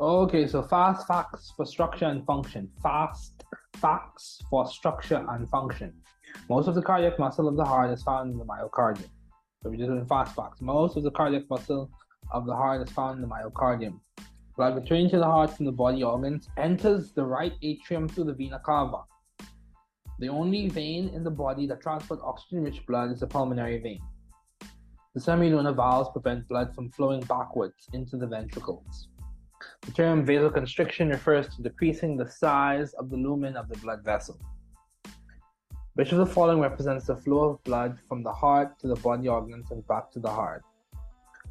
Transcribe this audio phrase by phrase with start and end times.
[0.00, 2.70] Okay, so fast facts for structure and function.
[2.82, 3.44] Fast
[3.74, 5.92] facts for structure and function.
[6.48, 9.08] Most of the cardiac muscle of the heart is found in the myocardium.
[9.62, 10.60] So we're just doing fast facts.
[10.60, 11.90] Most of the cardiac muscle
[12.32, 14.00] of the heart is found in the myocardium.
[14.56, 18.34] Blood returning to the heart from the body organs enters the right atrium through the
[18.34, 19.02] vena cava.
[20.18, 24.00] The only vein in the body that transports oxygen-rich blood is the pulmonary vein.
[25.14, 29.08] The semilunar valves prevent blood from flowing backwards into the ventricles.
[29.82, 34.38] The term vasoconstriction refers to decreasing the size of the lumen of the blood vessel.
[35.94, 39.28] Which of the following represents the flow of blood from the heart to the body
[39.28, 40.64] organs and back to the heart?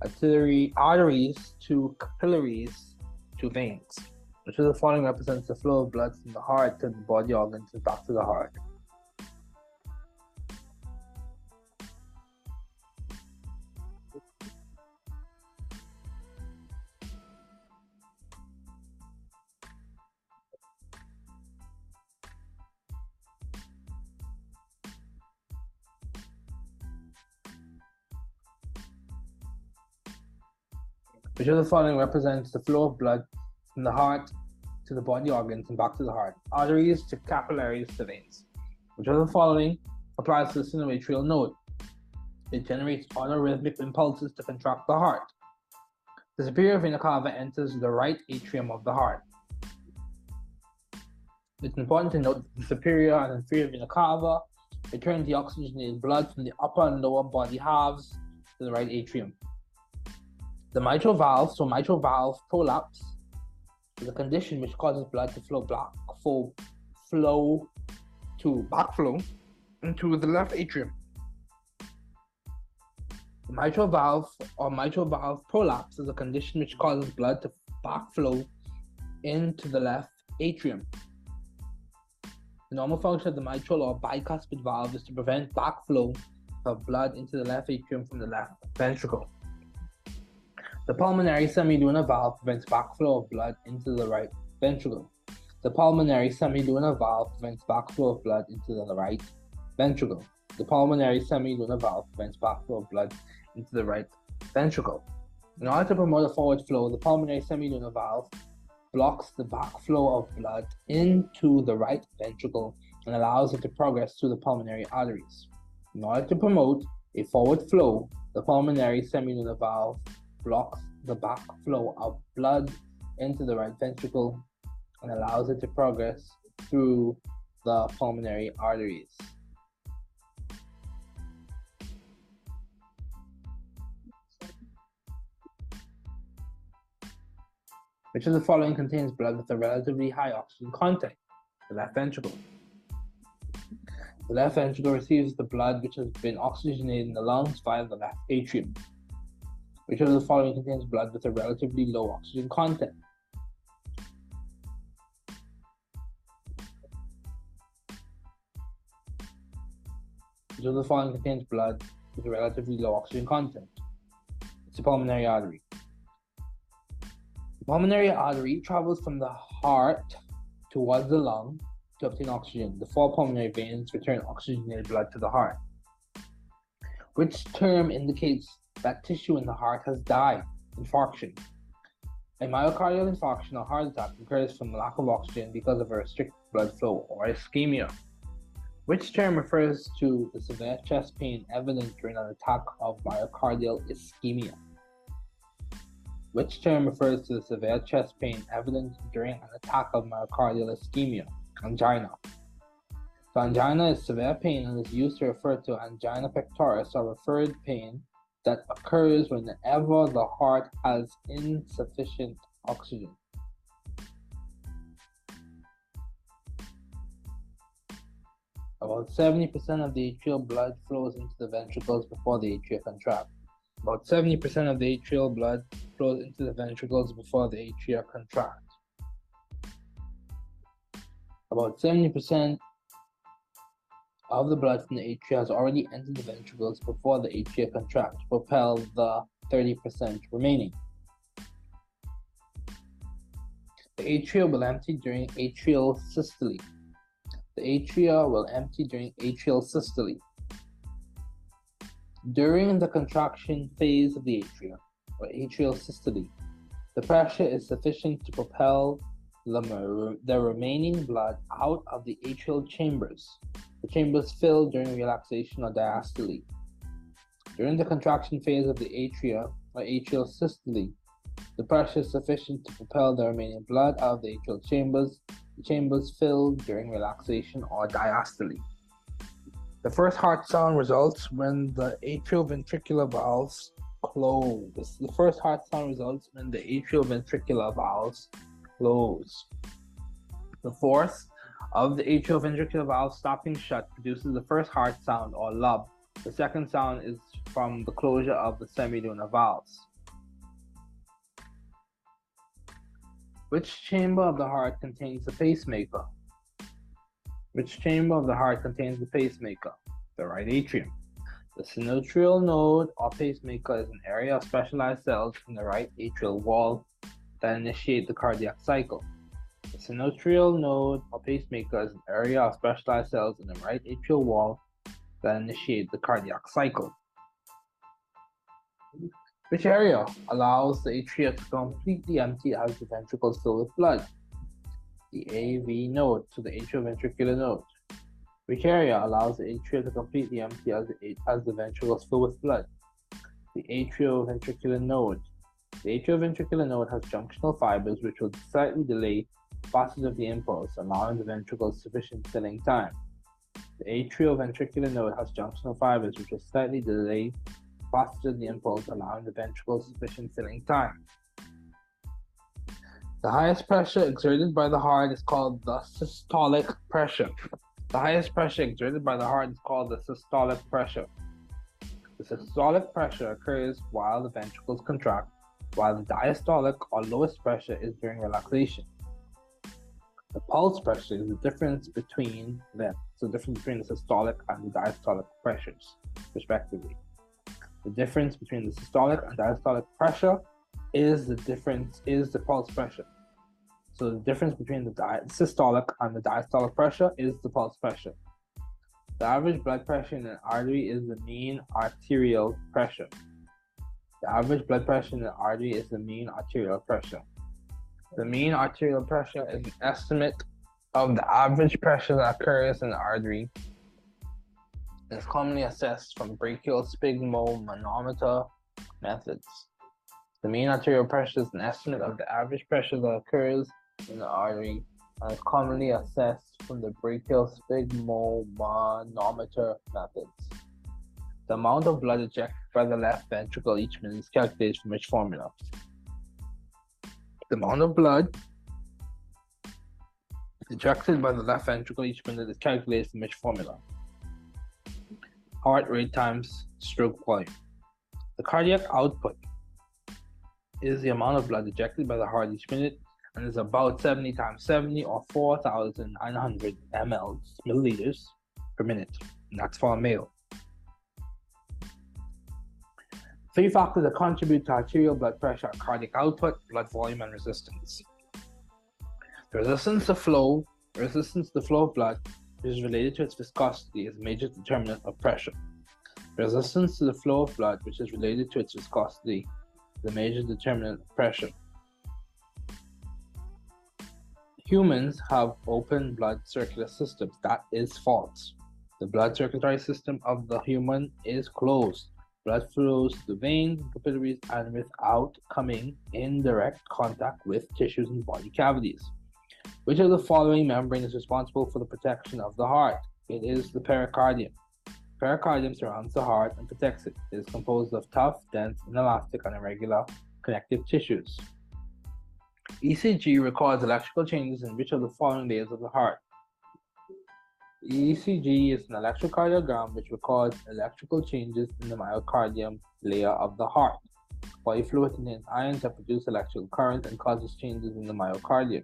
[0.02, 2.96] Artery, arteries to capillaries
[3.40, 4.00] to veins.
[4.46, 7.34] Which of the following represents the flow of blood from the heart to the body
[7.34, 8.52] organs and back to the heart?
[31.42, 33.24] Which of the following represents the flow of blood
[33.74, 34.32] from the heart
[34.86, 36.36] to the body organs and back to the heart?
[36.52, 38.46] Arteries to capillaries to veins.
[38.96, 39.80] Which of the following
[40.20, 41.54] applies to the sinoatrial node?
[42.52, 45.24] It generates autorhythmic impulses to contract the heart.
[46.38, 49.24] The superior vena cava enters the right atrium of the heart.
[51.64, 54.42] It's important to note that the superior and inferior vena cava
[54.92, 58.12] return the oxygenated blood from the upper and lower body halves
[58.60, 59.34] to the right atrium.
[60.74, 63.04] The mitral valve, so mitral valve prolapse,
[64.02, 65.90] is a condition which causes blood to flow back,
[66.24, 66.54] flow,
[67.10, 67.70] flow
[68.40, 69.22] to backflow
[69.84, 70.94] into the left atrium.
[73.48, 77.52] The mitral valve or mitral valve prolapse is a condition which causes blood to
[77.84, 78.48] backflow
[79.24, 80.88] into the left atrium.
[82.70, 86.18] The normal function of the mitral or bicuspid valve is to prevent backflow
[86.66, 89.28] of blood into the left atrium from the left ventricle.
[90.92, 94.28] The pulmonary semilunar valve prevents backflow of blood into the right
[94.60, 95.10] ventricle.
[95.64, 99.22] The pulmonary semilunar valve prevents backflow of blood into the right
[99.78, 100.22] ventricle.
[100.58, 103.14] The pulmonary semilunar valve prevents backflow of blood
[103.56, 104.06] into the right
[104.54, 105.06] ventricle.
[105.62, 108.28] In order to promote a forward flow, the pulmonary semilunar valve
[108.94, 112.76] blocks the backflow of blood into the right ventricle
[113.06, 115.48] and allows it to progress through the pulmonary arteries.
[115.96, 116.84] In order to promote
[117.16, 120.02] a forward flow, the pulmonary semilunar valve
[120.44, 122.72] blocks the backflow of blood
[123.18, 124.44] into the right ventricle
[125.02, 126.30] and allows it to progress
[126.70, 127.18] through
[127.66, 129.16] the pulmonary arteries.
[138.14, 141.14] Which of the following contains blood with a relatively high oxygen content?
[141.70, 142.38] The left ventricle.
[144.28, 147.96] The left ventricle receives the blood which has been oxygenated in the lungs via the
[147.96, 148.74] left atrium.
[149.92, 152.94] Which of the following contains blood with a relatively low oxygen content?
[160.56, 161.84] Which of the following contains blood
[162.16, 163.68] with a relatively low oxygen content?
[164.70, 165.62] It's a pulmonary artery.
[167.60, 170.16] The pulmonary artery travels from the heart
[170.72, 171.60] towards the lung
[172.00, 172.80] to obtain oxygen.
[172.80, 175.58] The four pulmonary veins return oxygenated blood to the heart.
[177.16, 178.48] Which term indicates
[178.82, 180.44] that tissue in the heart has died,
[180.80, 181.38] infarction.
[182.42, 186.34] A myocardial infarction or heart attack occurs from lack of oxygen because of a restricted
[186.52, 187.94] blood flow or ischemia,
[188.86, 194.54] which term refers to the severe chest pain evident during an attack of myocardial ischemia.
[196.32, 201.28] Which term refers to the severe chest pain evident during an attack of myocardial ischemia,
[201.64, 202.10] angina.
[203.34, 207.54] So angina is severe pain and is used to refer to angina pectoris or referred
[207.64, 208.02] pain
[208.46, 213.12] that occurs whenever the heart has insufficient oxygen.
[218.82, 223.30] About 70% of the atrial blood flows into the ventricles before the atria contract.
[223.84, 225.64] About 70% of the atrial blood
[225.98, 228.60] flows into the ventricles before the atria contract.
[231.52, 232.58] About 70%
[234.32, 238.20] of the blood from the atria has already entered the ventricles before the atria contract
[238.20, 240.72] to propel the 30% remaining.
[243.98, 246.58] The atria will empty during atrial systole.
[247.58, 250.16] The atria will empty during atrial systole.
[252.34, 254.78] During the contraction phase of the atria,
[255.20, 256.26] or atrial systole,
[256.96, 259.00] The pressure is sufficient to propel
[259.46, 263.30] the, remaining blood out of the atrial chambers.
[263.82, 266.44] The chambers fill during relaxation or diastole.
[267.58, 270.90] During the contraction phase of the atria or atrial systole,
[271.58, 275.20] the pressure is sufficient to propel the remaining blood out of the atrial chambers.
[275.58, 278.58] The chambers fill during relaxation or diastole.
[279.84, 283.74] The first heart sound results when the atrioventricular valves
[284.04, 284.98] close.
[285.00, 288.30] The first heart sound results when the atrioventricular valves
[288.82, 289.46] close.
[290.64, 291.28] The force
[291.74, 295.88] of the atrioventricular valve stopping shut produces the first heart sound or lub.
[296.24, 297.18] The second sound is
[297.54, 299.80] from the closure of the semilunar valves.
[303.50, 306.06] Which chamber of the heart contains the pacemaker?
[307.52, 309.74] Which chamber of the heart contains the pacemaker?
[310.18, 310.92] The right atrium.
[311.58, 316.42] The sinoatrial node or pacemaker is an area of specialized cells in the right atrial
[316.42, 316.88] wall
[317.42, 319.04] that initiate the cardiac cycle.
[319.72, 324.24] The sinoatrial node or pacemaker is an area of specialized cells in the right atrial
[324.24, 324.60] wall
[325.24, 326.94] that initiate the cardiac cycle.
[329.50, 334.06] Which area allows the atria to completely empty as the ventricles fill with blood?
[335.12, 337.64] The AV node to the atrioventricular node.
[338.46, 342.42] Which area allows the atria to completely empty as the, as the ventricles fill with
[342.42, 342.66] blood?
[343.56, 345.22] The atrioventricular node
[345.84, 349.26] the atrioventricular node has junctional fibers which will slightly delay
[349.72, 352.94] passage of the impulse, allowing the ventricles sufficient filling time.
[353.80, 357.34] The atrioventricular node has junctional fibers which will slightly delay
[357.92, 361.04] passage of the impulse, allowing the ventricles sufficient filling time.
[363.24, 367.30] The highest pressure exerted by the heart is called the systolic pressure.
[367.90, 371.06] The highest pressure exerted by the heart is called the systolic pressure.
[372.18, 375.30] The systolic pressure occurs while the ventricles contract
[375.76, 378.86] while the diastolic or lowest pressure is during relaxation.
[380.34, 384.72] The pulse pressure is the difference between them, so the difference between the systolic and
[384.72, 385.96] the diastolic pressures,
[386.34, 386.96] respectively.
[387.84, 390.40] The difference between the systolic and diastolic pressure
[390.94, 393.06] is the difference is the pulse pressure.
[393.94, 398.14] So the difference between the di- systolic and the diastolic pressure is the pulse pressure.
[399.20, 403.08] The average blood pressure in an artery is the mean arterial pressure.
[404.22, 407.22] The average blood pressure in the artery is the mean arterial pressure.
[408.16, 410.44] The mean arterial pressure is an estimate
[410.94, 413.50] of the average pressure that occurs in the artery.
[415.10, 418.48] It is commonly assessed from brachial sphygmomanometer
[419.02, 419.48] methods.
[420.44, 423.68] The mean arterial pressure is an estimate of the average pressure that occurs
[424.08, 424.84] in the artery
[425.22, 430.50] and is commonly assessed from the brachial sphygmomanometer methods.
[431.52, 435.08] The amount of blood ejected by the left ventricle each minute is calculated from which
[435.08, 435.52] formula?
[437.50, 438.34] The amount of blood
[440.70, 443.80] ejected by the left ventricle each minute is calculated from which formula?
[445.62, 447.54] Heart rate times stroke volume.
[448.38, 449.36] The cardiac output
[450.82, 452.98] is the amount of blood ejected by the heart each minute
[453.36, 458.24] and is about 70 times 70 or 4,900 ml milliliters
[458.78, 459.18] per minute.
[459.52, 460.32] And that's for a male.
[463.54, 468.02] Three factors that contribute to arterial blood pressure are cardiac output, blood volume, and resistance.
[469.52, 470.66] The resistance to flow,
[470.96, 472.20] resistance to the flow of blood,
[472.62, 475.52] which is related to its viscosity, is a major determinant of pressure.
[476.38, 479.46] Resistance to the flow of blood, which is related to its viscosity,
[480.02, 481.50] is a major determinant of pressure.
[484.66, 487.34] Humans have open blood circular systems.
[487.44, 488.54] That is false.
[489.02, 492.08] The blood circulatory system of the human is closed.
[492.44, 498.10] Blood flows to the veins and capillaries and without coming in direct contact with tissues
[498.10, 499.04] and body cavities.
[499.84, 502.98] Which of the following membrane is responsible for the protection of the heart?
[503.30, 504.54] It is the pericardium.
[505.22, 507.16] Pericardium surrounds the heart and protects it.
[507.32, 510.04] It is composed of tough, dense, inelastic, and irregular
[510.44, 511.40] connective tissues.
[512.84, 516.18] ECG records electrical changes in which of the following layers of the heart?
[517.90, 523.98] ECG is an electrocardiogram which records electrical changes in the myocardium layer of the heart.
[524.64, 528.84] Body fluid contains ions that produce electrical current and causes changes in the myocardium.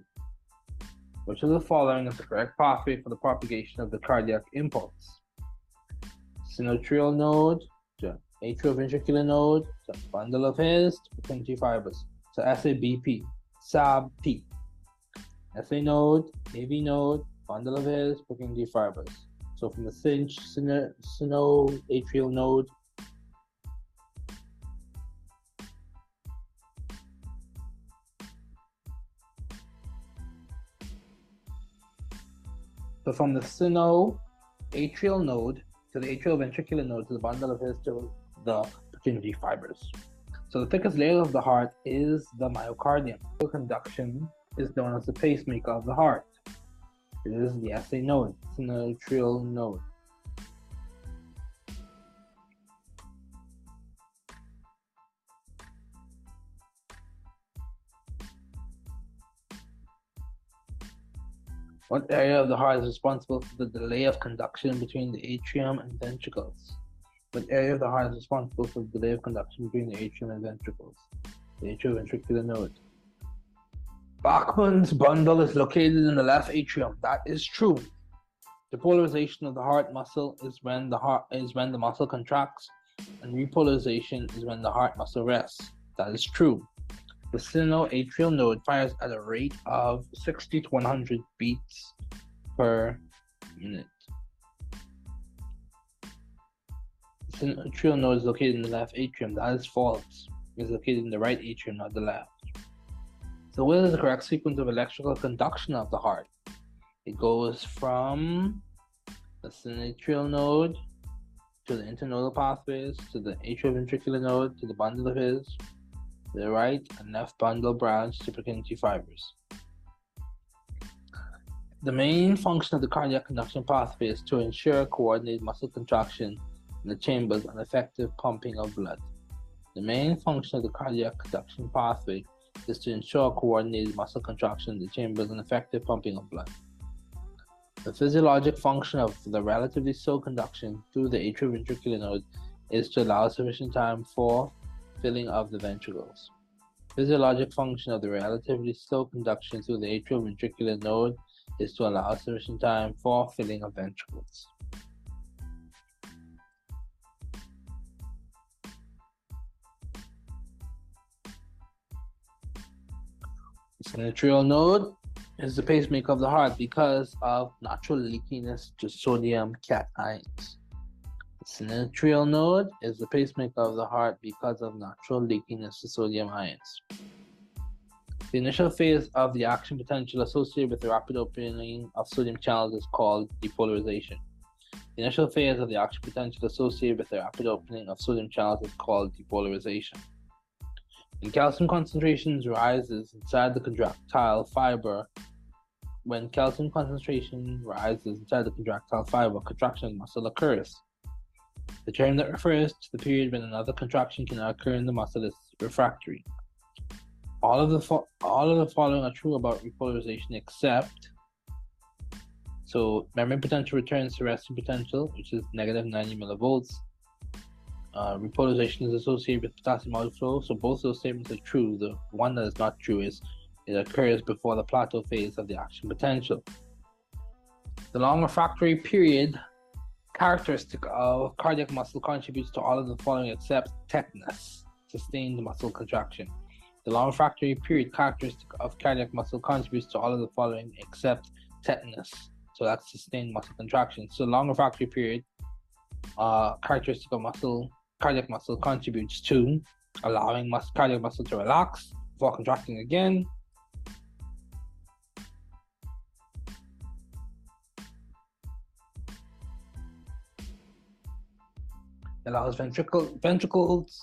[1.25, 5.19] Which of the following is the correct pathway for the propagation of the cardiac impulse?
[6.57, 7.63] Sinoatrial node,
[7.99, 12.05] the atrioventricular node, the bundle of his, Purkinje fibers.
[12.33, 13.23] So SABP,
[13.71, 14.43] SABP.
[15.63, 19.09] SA node, AV node, Fondalavez, Purkinje fibers.
[19.55, 20.93] So from the cinch, synode,
[21.89, 22.67] atrial node,
[33.07, 34.19] So from the Sino
[34.73, 35.63] atrial node
[35.93, 38.11] to the atrial ventricular node to the bundle of his to
[38.43, 39.89] the Purkinje fibers.
[40.49, 43.19] So the thickest layer of the heart is the myocardium.
[43.39, 44.27] The Conduction
[44.57, 46.25] is known as the pacemaker of the heart.
[47.25, 49.81] It is the SA node, sinoatrial node.
[61.89, 65.79] What area of the heart is responsible for the delay of conduction between the atrium
[65.79, 66.75] and ventricles?
[67.31, 70.31] What area of the heart is responsible for the delay of conduction between the atrium
[70.31, 70.97] and ventricles?
[71.61, 72.77] The atrioventricular node.
[74.27, 76.97] Bachmann's bundle is located in the left atrium.
[77.01, 77.77] That is true.
[78.73, 82.69] The polarization of the heart muscle is when the heart is when the muscle contracts,
[83.21, 85.71] and repolarization is when the heart muscle rests.
[85.97, 86.61] That is true.
[87.31, 91.93] The sinoatrial node fires at a rate of 60 to 100 beats
[92.57, 92.99] per
[93.57, 93.85] minute.
[97.31, 99.35] The sinoatrial node is located in the left atrium.
[99.35, 100.27] That is false.
[100.57, 102.27] It is located in the right atrium, not the left.
[103.57, 106.27] So, what is the correct sequence of electrical conduction of the heart?
[107.07, 108.61] It goes from
[109.41, 110.77] the sinoatrial node
[111.65, 115.57] to the internodal pathways to the atrioventricular node to the bundle of his
[116.35, 119.33] the right and left bundle branch to Purkinje fibers.
[121.81, 126.39] The main function of the cardiac conduction pathway is to ensure coordinated muscle contraction
[126.83, 128.99] in the chambers and effective pumping of blood.
[129.73, 132.23] The main function of the cardiac conduction pathway
[132.67, 136.49] is to ensure coordinated muscle contraction in the chambers and effective pumping of blood.
[137.83, 142.23] The physiologic function of the relatively slow conduction through the atrioventricular node
[142.69, 144.51] is to allow sufficient time for
[145.01, 146.31] filling of the ventricles.
[146.95, 151.15] Physiologic function of the relatively slow conduction through the atrioventricular node
[151.59, 154.47] is to allow sufficient time for filling of ventricles.
[163.87, 164.93] The sinoatrial node
[165.39, 170.57] is the pacemaker of the heart because of natural leakiness to sodium cations.
[171.45, 176.81] Sinoatrial node is the pacemaker of the heart because of natural leakiness to sodium ions.
[178.33, 182.73] The initial phase of the action potential associated with the rapid opening of sodium channels
[182.73, 184.17] is called depolarization.
[184.97, 188.63] The initial phase of the action potential associated with the rapid opening of sodium channels
[188.63, 189.97] is called depolarization.
[191.21, 195.07] When calcium concentrations rises inside the contractile fiber,
[196.03, 200.75] when calcium concentration rises inside the contractile fiber, contraction muscle occurs.
[201.85, 205.25] The term that refers to the period when another contraction can occur in the muscle
[205.25, 206.23] is refractory.
[207.41, 211.09] All of the fo- all of the following are true about repolarization except
[212.67, 216.73] so membrane potential returns to resting potential, which is negative 90 millivolts.
[217.97, 221.77] Uh, repolarization is associated with potassium outflow, so both those statements are true.
[221.79, 223.23] The one that is not true is
[223.65, 226.43] it occurs before the plateau phase of the action potential.
[227.93, 229.39] The long refractory period
[230.13, 236.27] characteristic of cardiac muscle contributes to all of the following except tetanus, sustained muscle contraction.
[236.85, 241.31] The long refractory period characteristic of cardiac muscle contributes to all of the following except
[241.63, 242.11] tetanus.
[242.53, 244.07] So that's sustained muscle contraction.
[244.11, 245.23] So long refractory period
[246.19, 249.61] uh, characteristic of muscle cardiac muscle contributes to
[250.03, 253.25] allowing mus- cardiac muscle to relax before contracting again,
[262.25, 264.01] allows ventricle, ventricles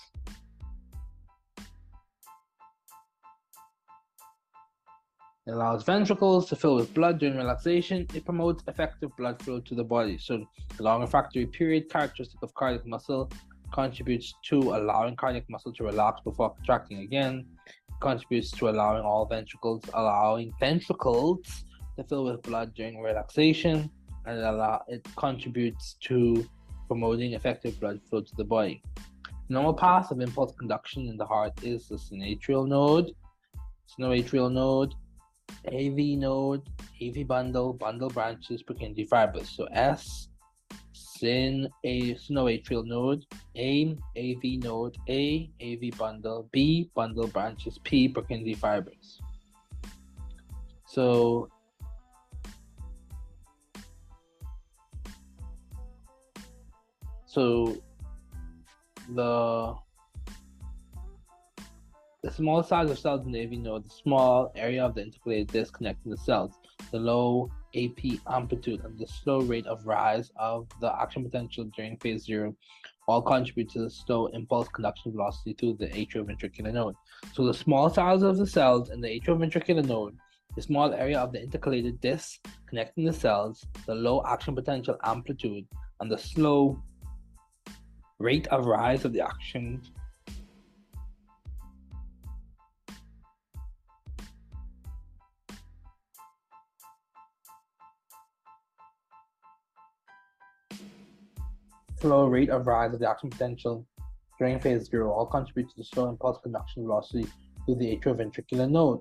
[5.46, 8.06] It allows ventricles to fill with blood during relaxation.
[8.14, 10.16] It promotes effective blood flow to the body.
[10.16, 10.42] So,
[10.78, 13.30] the long refractory period characteristic of cardiac muscle
[13.74, 17.44] contributes to allowing cardiac muscle to relax before contracting again.
[18.00, 21.64] Contributes to allowing all ventricles, allowing ventricles
[21.96, 23.90] to fill with blood during relaxation,
[24.26, 26.46] and it allow it contributes to
[26.86, 28.80] promoting effective blood flow to the body.
[29.48, 33.10] Normal path of impulse conduction in the heart is the sinoatrial node,
[33.90, 34.94] sinoatrial node,
[35.66, 36.62] AV node,
[37.02, 39.50] AV bundle, bundle branches, Purkinje fibers.
[39.50, 40.28] So S,
[41.24, 43.24] sin, A, sinoatrial node,
[43.56, 49.22] A, AV node, A, AV bundle, B, bundle branches, P, Purkinje fibers.
[50.86, 51.48] So
[57.26, 57.76] So
[59.14, 59.74] the
[62.22, 65.50] the small size of cells in the AV node, the small area of the intercalated
[65.50, 66.52] disc connecting the cells,
[66.92, 71.96] the low AP amplitude and the slow rate of rise of the action potential during
[71.98, 72.54] phase zero
[73.06, 76.94] all contribute to the slow impulse conduction velocity through the atrioventricular node.
[77.32, 80.16] So the small size of the cells in the atrioventricular node,
[80.56, 85.66] the small area of the intercalated disc connecting the cells, the low action potential amplitude,
[86.00, 86.82] and the slow
[88.18, 89.82] rate of rise of the action
[102.04, 103.86] slow rate of rise of the action potential
[104.38, 107.26] during phase zero all contribute to the slow impulse conduction velocity
[107.64, 109.00] through the atrioventricular node.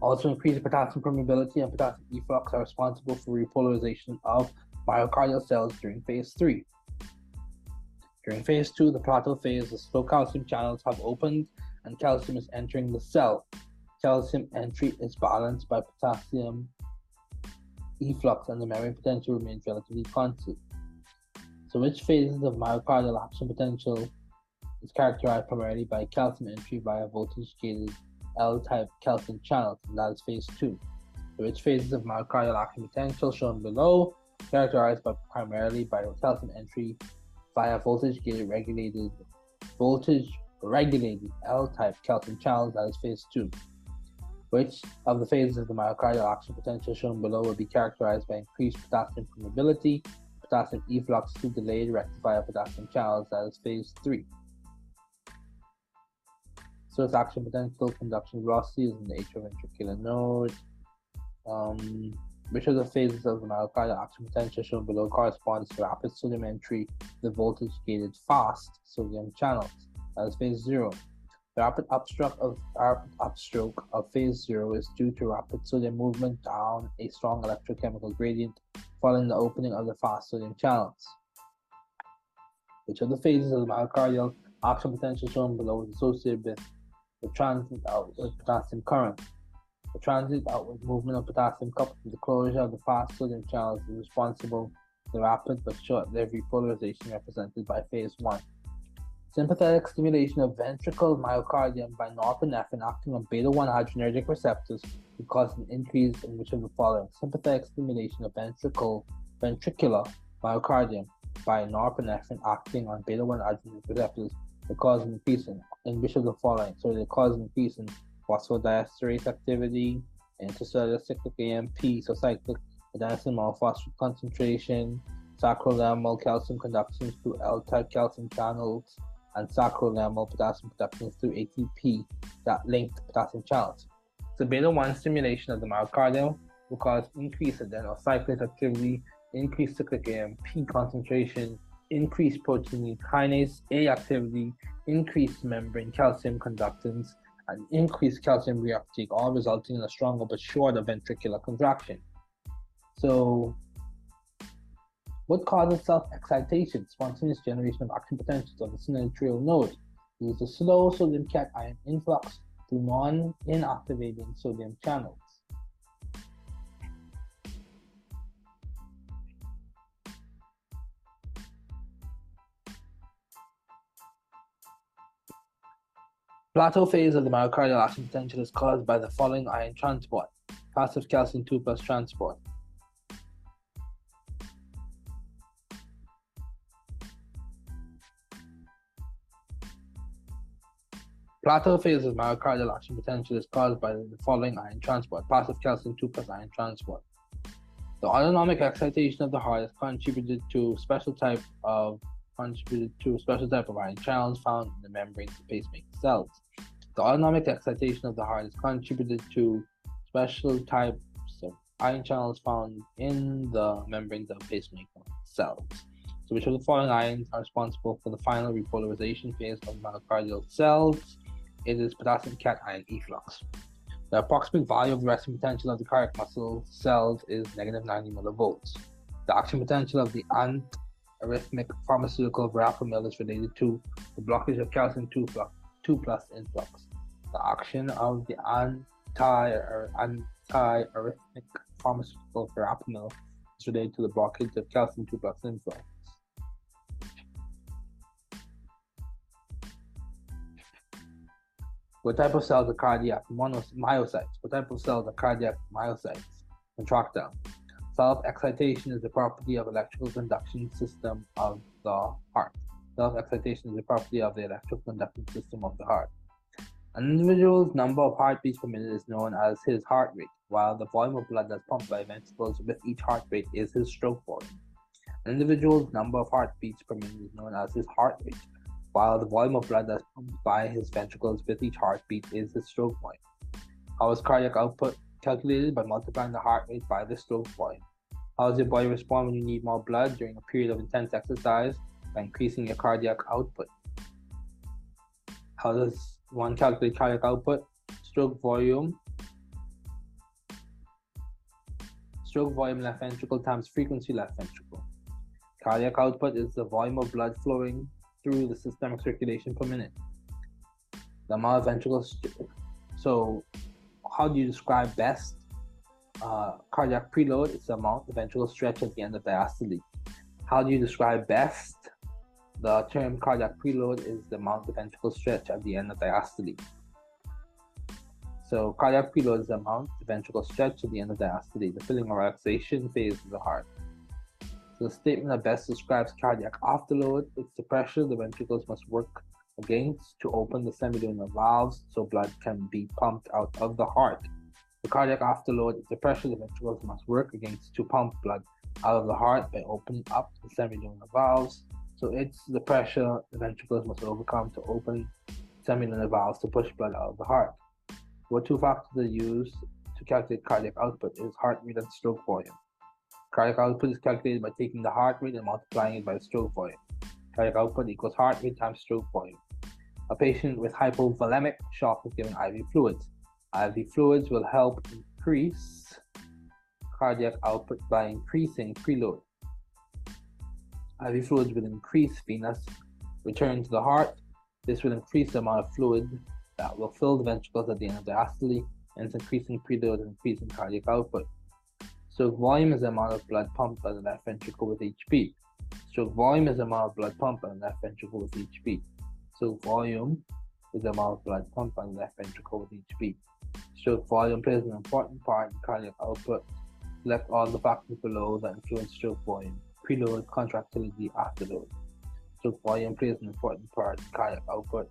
[0.00, 4.52] Also, increased potassium permeability and potassium efflux are responsible for repolarization of
[4.88, 6.64] myocardial cells during phase three.
[8.26, 11.46] During phase two, the plateau phase, the slow calcium channels have opened
[11.84, 13.46] and calcium is entering the cell.
[14.02, 16.68] Calcium entry is balanced by potassium
[18.00, 20.58] efflux and the membrane potential remains relatively constant.
[21.70, 24.08] So which phases of myocardial action potential
[24.82, 27.90] is characterized primarily by calcium entry via voltage-gated
[28.38, 30.78] L-type calcium channels, and that is phase two.
[31.36, 34.16] So which phases of myocardial action potential shown below
[34.50, 36.96] characterized by primarily by calcium entry
[37.54, 39.10] via voltage-gated regulated
[39.78, 40.30] voltage
[40.62, 43.50] regulated L-type calcium channels, that is phase two.
[44.50, 48.36] Which of the phases of the myocardial action potential shown below will be characterized by
[48.36, 50.02] increased potassium permeability
[50.48, 54.24] potassium efflux to delayed rectifier potassium channels, that is phase 3.
[56.88, 60.52] Source action potential conduction velocity is in the atrioventricular node.
[61.46, 62.18] Um,
[62.50, 66.44] which of the phases of the myocardial action potential shown below corresponds to rapid sodium
[66.44, 66.88] entry,
[67.22, 69.70] the voltage gated fast sodium channels,
[70.16, 70.90] that is phase 0.
[71.58, 72.56] The rapid upstroke of
[73.18, 78.60] upstroke of phase zero is due to rapid sodium movement down a strong electrochemical gradient
[79.02, 81.04] following the opening of the fast sodium channels.
[82.86, 86.60] Which of the phases of the myocardial action potential shown below is associated with
[87.22, 89.20] the transient outward potassium current.
[89.94, 93.80] The transient outward movement of potassium coupled with the closure of the fast sodium channels
[93.90, 94.70] is responsible
[95.10, 98.40] for the rapid but short-lived repolarization represented by phase 1.
[99.38, 104.82] Sympathetic stimulation of ventricle myocardium by norepinephrine acting on beta 1 adrenergic receptors
[105.16, 107.06] would cause an increase in which of the following?
[107.20, 109.06] Sympathetic stimulation of ventricle
[109.40, 111.06] ventricular myocardium
[111.46, 114.32] by norepinephrine acting on beta 1 adrenergic receptors
[114.68, 116.74] would cause an increase in, in which of the following?
[116.76, 117.86] So they cause an increase in
[118.28, 120.02] phosphodiesterase activity,
[120.42, 122.56] intracellular cyclic AMP, so cyclic
[122.96, 125.00] adenosine monophosphate concentration,
[125.40, 128.98] sarcolemmal calcium conduction through L-type calcium channels,
[129.36, 132.04] and sarcolemmal potassium production through ATP
[132.44, 133.86] that link the potassium channels.
[134.36, 136.38] So beta 1 stimulation of the myocardium
[136.70, 139.02] will cause increased adenocyclase activity,
[139.34, 141.58] increased cyclic AMP concentration,
[141.90, 144.52] increased protein kinase A activity,
[144.86, 147.08] increased membrane calcium conductance,
[147.48, 151.98] and increased calcium reuptake, all resulting in a stronger but shorter ventricular contraction.
[152.98, 153.56] So
[155.28, 159.76] what causes self-excitation, spontaneous generation of action potentials of the sinoatrial node?
[160.20, 165.18] Is a slow sodium cation influx through non-inactivating sodium channels.
[176.54, 180.26] Plateau phase of the myocardial action potential is caused by the following ion transport,
[180.74, 182.38] passive calcium 2 plus transport,
[191.48, 195.96] Plateau phase of myocardial action potential is caused by the following ion transport, passive calcium
[195.98, 197.02] 2 plus ion transport.
[198.02, 202.00] The autonomic excitation of the heart is contributed to special type of
[202.36, 206.28] contributed to a special type of ion channels found in the membranes of pacemaker cells.
[206.96, 209.64] The autonomic excitation of the heart is contributed to
[210.06, 211.00] special types
[211.42, 215.64] of ion channels found in the membranes of pacemaker cells.
[216.26, 220.44] So which of the following ions are responsible for the final repolarization phase of myocardial
[220.52, 221.16] cells?
[221.68, 223.42] It is potassium cation efflux.
[224.10, 228.10] The approximate value of the resting potential of the cardiac muscle cells is negative 90
[228.10, 228.74] millivolts.
[229.26, 233.78] The action potential of the antiarrhythmic pharmaceutical verapamil is related to
[234.16, 235.50] the blockage of calcium 2 plus,
[235.82, 236.86] 2 plus influx.
[237.34, 238.36] The action of the
[239.20, 241.44] anti-arrhythmic
[241.82, 243.12] pharmaceutical verapamil
[243.60, 245.82] is related to the blockage of calcium 2 plus influx.
[252.08, 253.24] What type of cells are cardiac?
[253.30, 254.38] Myocytes.
[254.40, 256.24] What type of cells are cardiac myocytes?
[256.76, 257.36] contractile.
[257.96, 262.52] Self-excitation is the property of electrical conduction system of the heart.
[262.96, 266.08] Self-excitation is the property of the electrical conduction system of the heart.
[266.94, 270.86] An individual's number of heartbeats per minute is known as his heart rate, while the
[270.86, 274.48] volume of blood that's pumped by ventricles with each heart rate is his stroke volume.
[275.26, 278.34] An individual's number of heartbeats per minute is known as his heart rate,
[278.92, 282.66] while the volume of blood that's pumped by his ventricles with each heartbeat is his
[282.66, 283.20] stroke volume.
[283.98, 287.82] How is cardiac output calculated by multiplying the heart rate by the stroke volume?
[288.38, 291.12] How does your body respond when you need more blood during a period of intense
[291.12, 291.74] exercise
[292.14, 293.66] by increasing your cardiac output?
[295.56, 297.66] How does one calculate cardiac output?
[298.04, 298.98] Stroke volume.
[302.24, 304.84] Stroke volume left ventricle times frequency left ventricle.
[305.64, 307.88] Cardiac output is the volume of blood flowing
[308.28, 309.92] through the systemic circulation per minute.
[311.28, 312.16] The amount of ventricles.
[312.96, 313.44] So,
[314.16, 315.36] how do you describe best
[316.22, 317.54] uh, cardiac preload?
[317.54, 319.80] It's the amount of ventricle stretch at the end of diastole.
[320.44, 321.76] How do you describe best?
[322.60, 326.58] The term cardiac preload is the amount of ventricle stretch at the end of diastole.
[328.50, 331.84] So cardiac preload is the amount of ventricle stretch at the end of diastole, the
[331.84, 333.66] filling or relaxation phase of the heart.
[334.80, 339.24] The statement that best describes cardiac afterload, it's the pressure the ventricles must work
[339.58, 344.24] against to open the semilunar valves so blood can be pumped out of the heart.
[344.84, 348.44] The cardiac afterload is the pressure the ventricles must work against to pump blood
[348.84, 351.64] out of the heart by opening up the semilunar valves.
[351.96, 355.08] So it's the pressure the ventricles must overcome to open
[355.66, 357.54] semilunar valves to push blood out of the heart.
[358.28, 359.56] What two factors are used
[359.98, 362.54] to calculate cardiac output is heart rate and stroke volume.
[363.30, 366.54] Cardiac output is calculated by taking the heart rate and multiplying it by the stroke
[366.54, 366.78] volume.
[367.34, 369.38] Cardiac output equals heart rate times stroke volume.
[370.10, 373.10] A patient with hypovolemic shock is given IV fluids.
[373.54, 375.98] IV fluids will help increase
[376.98, 379.20] cardiac output by increasing preload.
[381.06, 382.64] IV fluids will increase venous
[383.24, 384.16] return to the heart.
[384.64, 386.08] This will increase the amount of fluid
[386.56, 390.08] that will fill the ventricles at the end of the diastole, and increasing preload and
[390.08, 391.26] increasing cardiac output.
[392.18, 395.36] Stroke volume is the amount of blood pumped by the left ventricle with each beat.
[395.88, 398.82] Stroke volume is the amount of blood pumped by the left ventricle with each beat.
[399.36, 400.20] Stroke volume
[400.74, 403.16] is the amount of blood pumped by the left ventricle with each beat.
[403.76, 406.44] Stroke volume plays an important part in cardiac output.
[407.04, 409.60] Select all the factors below that influence stroke volume.
[409.88, 411.68] Preload, contractility, afterload.
[412.40, 414.90] Stroke volume plays an important part in cardiac output.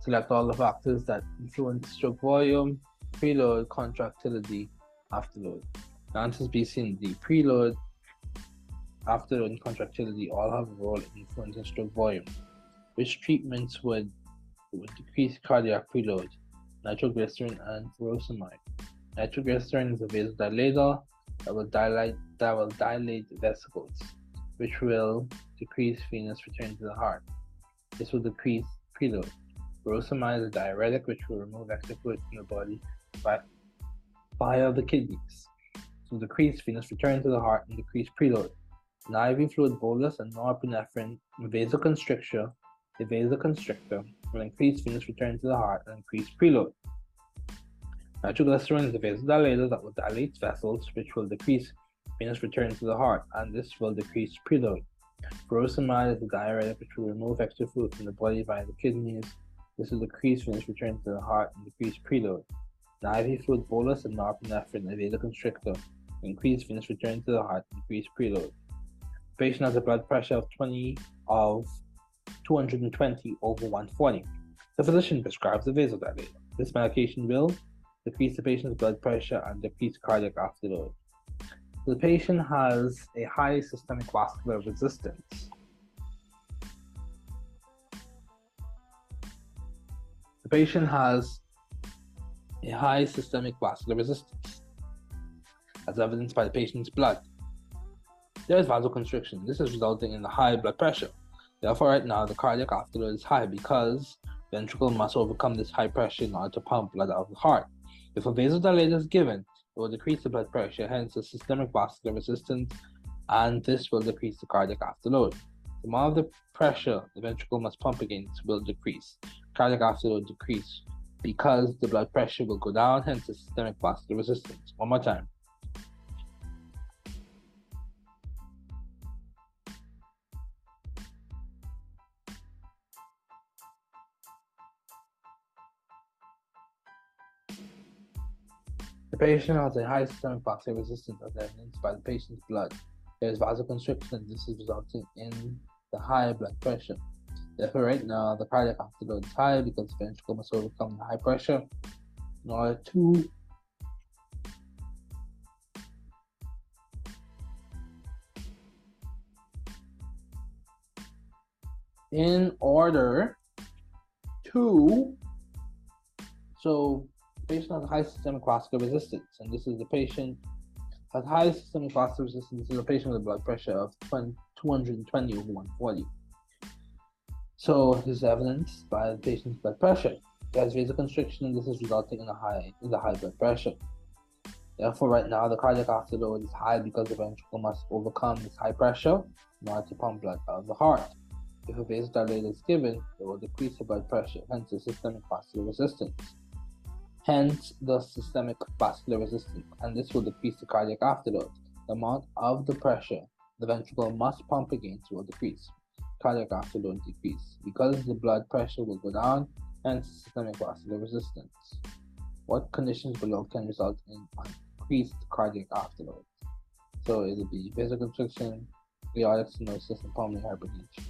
[0.00, 2.78] Select all the factors that influence stroke volume,
[3.18, 4.68] preload, contractility,
[5.10, 5.62] afterload.
[6.12, 7.16] The answers B, C, and D.
[7.26, 7.74] Preload,
[9.06, 12.26] afterload, and contractility all have a role in influencing stroke volume.
[12.96, 14.10] Which treatments would,
[14.72, 16.28] would decrease cardiac preload?
[16.84, 18.58] Nitroglycerin and furosemide.
[19.16, 21.02] Nitroglycerin is a vasodilator
[21.44, 23.98] that will dilate that will dilate vesicles,
[24.58, 25.26] which will
[25.58, 27.22] decrease venous return to the heart.
[27.96, 28.66] This will decrease
[29.00, 29.30] preload.
[29.84, 32.80] Furosemide is a diuretic which will remove excess fluid from the body
[33.22, 33.38] by,
[34.38, 35.48] via the kidneys
[36.12, 38.50] will decrease venous return to the heart and decrease preload.
[39.08, 42.52] An IV fluid bolus and norepinephrine vasoconstrictor,
[42.98, 46.72] the vasoconstrictor will increase venous return to the heart and increase preload.
[48.22, 51.72] Nitroglycerin is a vasodilator that will dilate vessels, which will decrease
[52.20, 54.84] venous return to the heart, and this will decrease preload.
[55.50, 59.24] Furosemide is a diuretic which will remove extra fluid from the body via the kidneys.
[59.78, 62.44] This will decrease venous return to the heart and decrease preload.
[63.02, 65.76] An IV fluid bolus and norepinephrine, vasoconstrictor,
[66.22, 68.52] increased venous return to the heart, increased preload.
[69.38, 70.96] Patient has a blood pressure of 20
[71.28, 71.66] of
[72.46, 74.24] 220 over 140.
[74.76, 76.28] The physician prescribes a vasodilator.
[76.58, 77.54] This medication will
[78.04, 80.92] decrease the patient's blood pressure and decrease cardiac afterload.
[81.86, 85.50] The patient has a high systemic vascular resistance.
[90.42, 91.40] The patient has
[92.62, 94.61] a high systemic vascular resistance
[95.88, 97.18] as evidenced by the patient's blood.
[98.48, 99.46] There is vasoconstriction.
[99.46, 101.10] This is resulting in a high blood pressure.
[101.60, 104.16] Therefore, right now, the cardiac afterload is high because
[104.50, 107.66] ventricle must overcome this high pressure in order to pump blood out of the heart.
[108.16, 112.14] If a vasodilator is given, it will decrease the blood pressure, hence the systemic vascular
[112.14, 112.72] resistance,
[113.28, 115.34] and this will decrease the cardiac afterload.
[115.82, 119.16] The amount of the pressure the ventricle must pump against will decrease.
[119.56, 120.82] Cardiac afterload decrease
[121.22, 124.74] because the blood pressure will go down, hence the systemic vascular resistance.
[124.76, 125.28] One more time.
[139.12, 142.72] The patient has a high systemic vascular resistance as evidenced by the patient's blood.
[143.20, 145.60] There is vasoconstriction, and this is resulting in
[145.92, 146.96] the high blood pressure.
[147.58, 151.18] Therefore, right now, the cardiac output is high because the ventricle must overcome the high
[151.18, 151.62] pressure
[152.44, 153.30] in order to
[162.12, 163.36] in order
[164.44, 165.14] to
[166.60, 167.08] so
[167.52, 170.36] patient has high systemic vascular resistance and this is the patient
[171.14, 175.32] has high systemic vascular resistance is a patient with a blood pressure of 20, 220
[175.34, 176.04] over 140
[177.56, 180.16] so this is evidenced by the patient's blood pressure
[180.52, 183.74] he has vasoconstriction and this is resulting in a high in the high blood pressure
[184.78, 188.72] Therefore, right now, the cardiac load is high because the ventricle must overcome this high
[188.72, 189.22] pressure
[189.60, 191.02] in order to pump blood out of the heart.
[191.68, 195.66] If a vasodilator is given, it will decrease the blood pressure, hence the systemic vascular
[195.66, 196.34] resistance.
[197.24, 201.50] Hence the systemic vascular resistance, and this will decrease the cardiac afterload.
[201.86, 203.22] The amount of the pressure
[203.62, 205.70] the ventricle must pump against will decrease.
[206.20, 209.46] Cardiac afterload decrease because the blood pressure will go down,
[209.84, 211.78] hence systemic vascular resistance.
[212.46, 214.26] What conditions below can result in
[214.80, 216.24] increased cardiac afterload?
[217.06, 218.64] So it'll be vasoconstriction,
[219.16, 221.04] aortic stenosis, and pulmonary hypertension.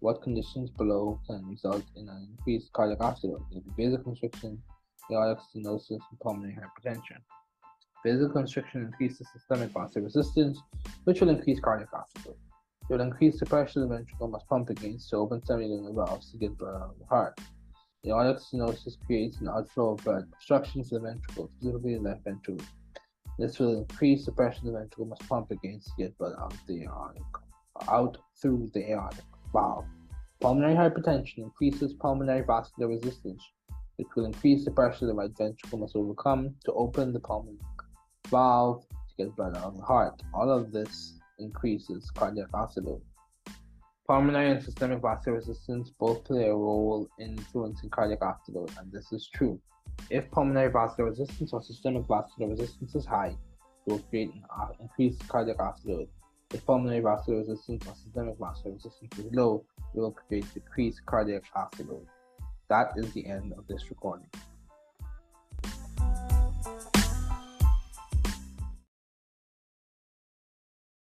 [0.00, 3.42] What conditions below can result in an increased cardiac afterload?
[3.50, 4.56] It will be vasoconstriction,
[5.10, 7.20] stenosis, and pulmonary hypertension.
[8.04, 10.60] Vasoconstriction increases systemic vascular resistance,
[11.04, 12.36] which will increase cardiac output.
[12.88, 16.38] It will increase the pressure the ventricle must pump against to open semilunar valves to
[16.38, 17.40] get blood out of the heart.
[18.06, 22.64] Aortic stenosis creates an outflow of blood, obstruction to the ventricle, specifically the left ventricle.
[23.38, 26.84] This will increase the pressure the ventricle must pump against to get blood out the
[26.84, 27.22] aortic,
[27.88, 29.24] out through the aortic.
[29.52, 29.84] Valve.
[30.40, 33.42] Pulmonary hypertension increases pulmonary vascular resistance,
[33.96, 37.58] which will increase the pressure the right ventricle must overcome to open the pulmonary
[38.28, 40.22] valve to get blood out of the heart.
[40.34, 43.02] All of this increases cardiac output.
[44.06, 49.12] Pulmonary and systemic vascular resistance both play a role in influencing cardiac output, and this
[49.12, 49.60] is true.
[50.10, 53.36] If pulmonary vascular resistance or systemic vascular resistance is high,
[53.86, 56.08] it will create an uh, increased cardiac output.
[56.52, 61.42] If pulmonary vascular resistance or systemic vascular resistance is low, it will create decreased cardiac
[61.56, 62.06] afterload.
[62.68, 64.28] That is the end of this recording.